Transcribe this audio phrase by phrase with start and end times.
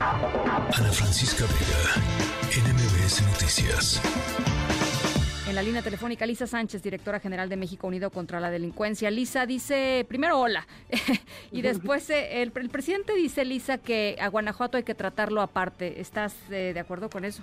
[0.00, 4.00] Ana Francisca Vega, NMBS Noticias.
[5.46, 9.10] En la línea telefónica, Lisa Sánchez, directora general de México Unido contra la Delincuencia.
[9.10, 10.66] Lisa dice, primero hola,
[11.52, 16.00] y después eh, el, presidente dice, Lisa, que a Guanajuato hay que tratarlo aparte.
[16.00, 17.42] ¿Estás eh, de acuerdo con eso?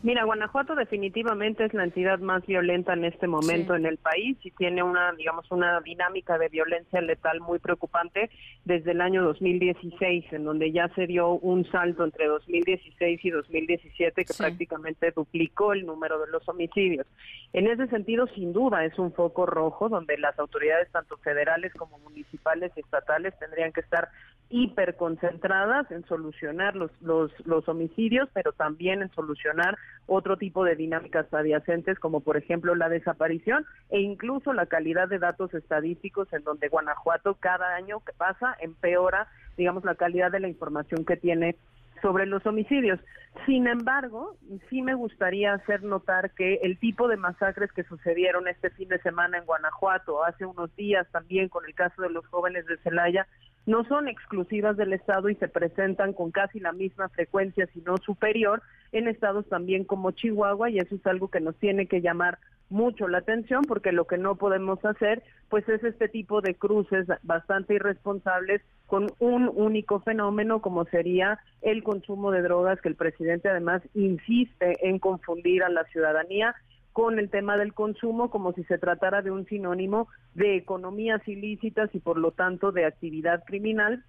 [0.00, 4.52] Mira, Guanajuato definitivamente es la entidad más violenta en este momento en el país y
[4.52, 8.30] tiene una, digamos, una dinámica de violencia letal muy preocupante
[8.64, 14.24] desde el año 2016, en donde ya se dio un salto entre 2016 y 2017
[14.24, 17.06] que prácticamente duplicó el número de los homicidios.
[17.52, 21.98] En ese sentido, sin duda, es un foco rojo donde las autoridades, tanto federales como
[21.98, 24.08] municipales y estatales, tendrían que estar
[24.50, 31.32] hiperconcentradas en solucionar los, los, los homicidios, pero también en solucionar otro tipo de dinámicas
[31.32, 36.68] adyacentes, como por ejemplo la desaparición e incluso la calidad de datos estadísticos, en donde
[36.68, 41.56] Guanajuato cada año que pasa empeora, digamos, la calidad de la información que tiene
[42.00, 43.00] sobre los homicidios.
[43.46, 44.36] Sin embargo,
[44.68, 49.00] sí me gustaría hacer notar que el tipo de masacres que sucedieron este fin de
[49.00, 53.26] semana en Guanajuato, hace unos días también con el caso de los jóvenes de Celaya,
[53.68, 57.98] no son exclusivas del Estado y se presentan con casi la misma frecuencia, si no
[57.98, 62.38] superior, en estados también como Chihuahua y eso es algo que nos tiene que llamar
[62.70, 67.06] mucho la atención porque lo que no podemos hacer pues es este tipo de cruces
[67.22, 73.50] bastante irresponsables con un único fenómeno como sería el consumo de drogas que el presidente
[73.50, 76.54] además insiste en confundir a la ciudadanía
[76.92, 81.94] con el tema del consumo como si se tratara de un sinónimo de economías ilícitas
[81.94, 84.04] y por lo tanto de actividad criminal,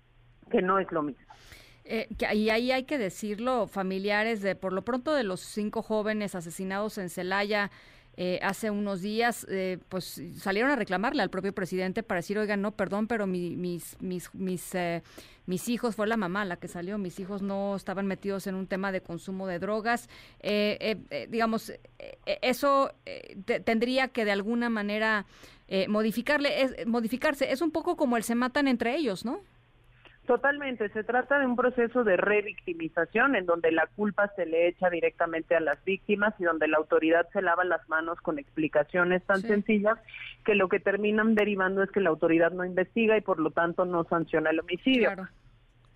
[0.51, 1.23] que no es lo mismo.
[1.85, 6.35] Eh, y ahí hay que decirlo, familiares de por lo pronto de los cinco jóvenes
[6.35, 7.71] asesinados en Celaya,
[8.17, 12.61] eh, hace unos días, eh, pues salieron a reclamarle al propio presidente para decir, oigan,
[12.61, 15.03] no, perdón, pero mis, mis, mis, eh,
[15.45, 18.67] mis hijos, fue la mamá la que salió, mis hijos no estaban metidos en un
[18.67, 20.09] tema de consumo de drogas.
[21.29, 21.71] digamos,
[22.25, 22.91] eso
[23.63, 25.25] tendría que de alguna manera
[25.87, 27.51] modificarle, es, modificarse.
[27.51, 29.41] Es un poco como el se matan entre ellos, ¿no?
[30.29, 34.87] Totalmente, se trata de un proceso de revictimización en donde la culpa se le echa
[34.91, 39.41] directamente a las víctimas y donde la autoridad se lava las manos con explicaciones tan
[39.41, 39.97] sencillas
[40.45, 43.85] que lo que terminan derivando es que la autoridad no investiga y por lo tanto
[43.85, 45.09] no sanciona el homicidio.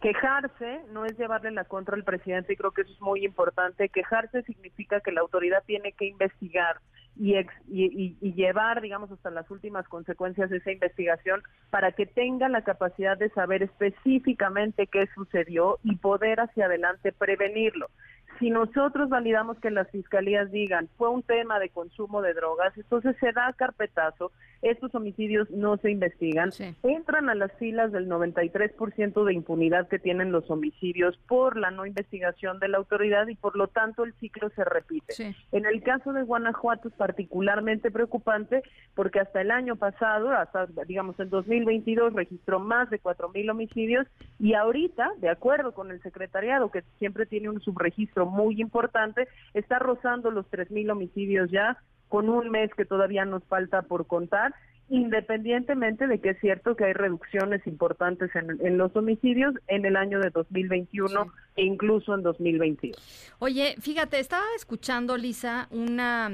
[0.02, 3.88] Quejarse no es llevarle la contra al presidente y creo que eso es muy importante.
[3.90, 6.78] Quejarse significa que la autoridad tiene que investigar,
[7.16, 7.36] y,
[7.68, 13.18] y, llevar, digamos, hasta las últimas consecuencias de esa investigación para que tenga la capacidad
[13.18, 17.90] de saber específicamente qué sucedió y poder hacia adelante prevenirlo
[18.40, 23.16] si nosotros validamos que las fiscalías digan fue un tema de consumo de drogas, entonces
[23.20, 26.52] se da carpetazo, estos homicidios no se investigan,
[26.84, 31.86] entran a las filas del 93% de impunidad que tienen los homicidios por la no
[31.86, 35.36] investigación de la autoridad y por lo tanto el ciclo se repite.
[35.52, 38.64] En el caso de Guanajuato es particularmente preocupante
[38.96, 44.08] porque hasta el año pasado, hasta digamos el 2022 registró más de 4.000 homicidios
[44.40, 49.80] y ahorita, de acuerdo con el secretariado que siempre tiene un subregistro muy importante, está
[49.80, 51.78] rozando los 3.000 homicidios ya,
[52.10, 54.54] con un mes que todavía nos falta por contar
[54.90, 60.20] independientemente de que es cierto que hay reducciones importantes en, los homicidios en el año
[60.20, 63.36] de 2021 e incluso en 2022.
[63.40, 66.32] Oye, fíjate, estaba escuchando, Lisa, una,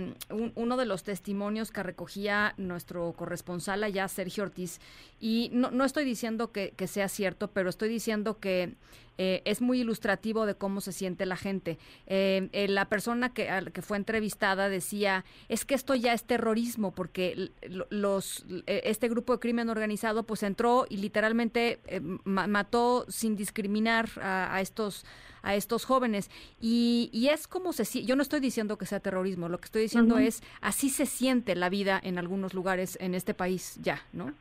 [0.56, 4.80] uno de los testimonios que recogía nuestro corresponsal allá, Sergio Ortiz,
[5.20, 8.76] y no, no estoy diciendo que, que sea cierto, pero estoy diciendo que
[9.22, 11.78] eh, es muy ilustrativo de cómo se siente la gente.
[12.08, 16.96] Eh, eh, la persona que, que fue entrevistada decía, es que esto ya es terrorismo,
[16.96, 17.52] porque
[17.90, 21.80] los este grupo de crimen organizado pues entró y literalmente
[22.24, 25.06] mató sin discriminar a, estos
[25.42, 26.30] a estos jóvenes.
[26.60, 29.84] Y, y, es como se yo no estoy diciendo que sea terrorismo lo que estoy
[29.84, 34.34] diciendo es así se siente la vida en algunos lugares en este país ya no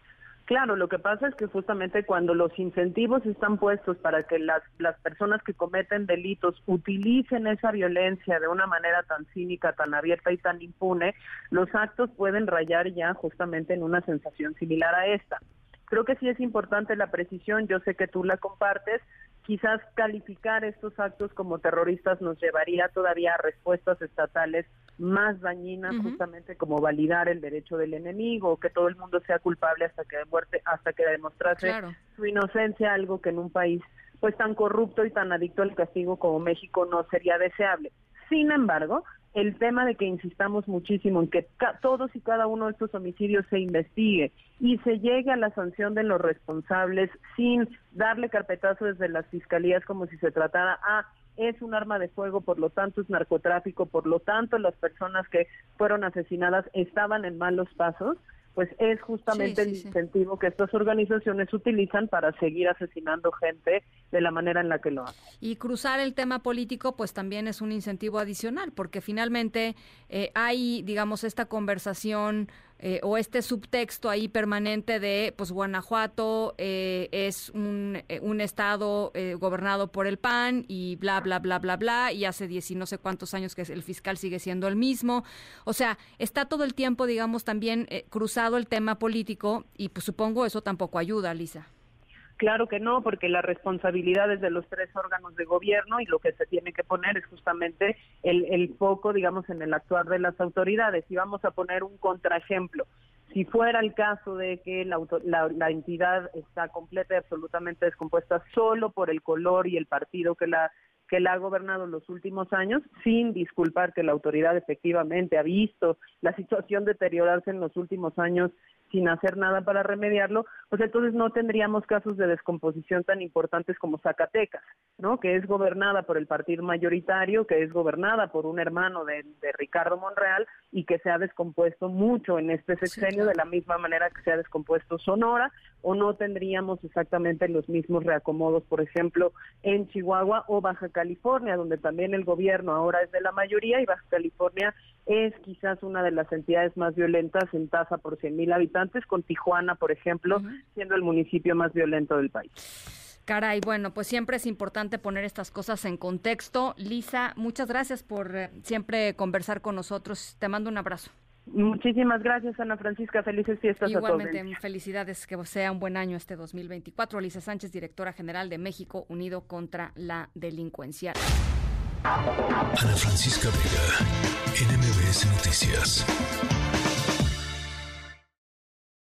[0.48, 4.62] Claro, lo que pasa es que justamente cuando los incentivos están puestos para que las,
[4.78, 10.32] las personas que cometen delitos utilicen esa violencia de una manera tan cínica, tan abierta
[10.32, 11.14] y tan impune,
[11.50, 15.38] los actos pueden rayar ya justamente en una sensación similar a esta.
[15.84, 19.02] Creo que sí es importante la precisión, yo sé que tú la compartes,
[19.48, 24.66] quizás calificar estos actos como terroristas nos llevaría todavía a respuestas estatales
[24.98, 29.86] más dañinas, justamente como validar el derecho del enemigo, que todo el mundo sea culpable
[29.86, 31.72] hasta que de muerte, hasta que demostrase
[32.14, 33.80] su inocencia, algo que en un país
[34.20, 37.90] pues tan corrupto y tan adicto al castigo como México no sería deseable.
[38.28, 39.04] Sin embargo,
[39.40, 41.46] el tema de que insistamos muchísimo en que
[41.80, 45.94] todos y cada uno de estos homicidios se investigue y se llegue a la sanción
[45.94, 51.06] de los responsables sin darle carpetazo desde las fiscalías como si se tratara a ah,
[51.36, 55.28] es un arma de fuego, por lo tanto es narcotráfico, por lo tanto las personas
[55.28, 55.46] que
[55.76, 58.16] fueron asesinadas estaban en malos pasos
[58.58, 64.32] pues es justamente el incentivo que estas organizaciones utilizan para seguir asesinando gente de la
[64.32, 65.22] manera en la que lo hacen.
[65.38, 69.76] Y cruzar el tema político, pues también es un incentivo adicional, porque finalmente
[70.08, 77.08] eh, hay, digamos, esta conversación eh, o este subtexto ahí permanente de, pues Guanajuato eh,
[77.12, 82.12] es un, eh, un estado gobernado por el PAN y bla, bla, bla, bla, bla,
[82.12, 85.24] y hace diez y no sé cuántos años que el fiscal sigue siendo el mismo.
[85.64, 90.46] O sea, está todo el tiempo, digamos, también cruzado el tema político y pues supongo
[90.46, 91.68] eso tampoco ayuda, Lisa.
[92.38, 96.20] Claro que no, porque la responsabilidad es de los tres órganos de gobierno y lo
[96.20, 100.20] que se tiene que poner es justamente el, el foco, digamos, en el actuar de
[100.20, 101.04] las autoridades.
[101.08, 102.86] Y vamos a poner un contraejemplo.
[103.32, 109.10] Si fuera el caso de que la, entidad está completa y absolutamente descompuesta solo por
[109.10, 110.70] el color y el partido que la
[111.08, 115.42] que la ha gobernado en los últimos años, sin disculpar que la autoridad efectivamente ha
[115.42, 118.50] visto la situación deteriorarse en los últimos años
[118.90, 123.98] sin hacer nada para remediarlo, pues entonces no tendríamos casos de descomposición tan importantes como
[123.98, 124.62] Zacatecas,
[124.98, 125.20] ¿no?
[125.20, 129.24] Que es gobernada por el partido mayoritario, que es gobernada por un hermano de,
[129.58, 134.10] Ricardo Monreal y que se ha descompuesto mucho en este sexenio de la misma manera
[134.10, 135.50] que se ha descompuesto Sonora,
[135.82, 139.32] o no tendríamos exactamente los mismos reacomodos, por ejemplo,
[139.62, 143.86] en Chihuahua o Baja California, donde también el gobierno ahora es de la mayoría y
[143.86, 144.74] Baja California
[145.06, 149.74] es quizás una de las entidades más violentas en tasa por 100.000 habitantes, con Tijuana,
[149.74, 150.42] por ejemplo,
[150.74, 152.52] siendo el municipio más violento del país.
[153.24, 156.74] Caray, bueno, pues siempre es importante poner estas cosas en contexto.
[156.78, 160.36] Lisa, muchas gracias por eh, siempre conversar con nosotros.
[160.38, 161.10] Te mando un abrazo.
[161.52, 163.22] Muchísimas gracias, Ana Francisca.
[163.22, 164.58] Felices fiestas Igualmente, a todos.
[164.58, 167.20] felicidades, que sea un buen año este 2024.
[167.20, 171.12] Lisa Sánchez, directora general de México Unido contra la Delincuencia.
[172.04, 174.06] Ana Francisca Vega,
[174.54, 176.77] NMBS Noticias.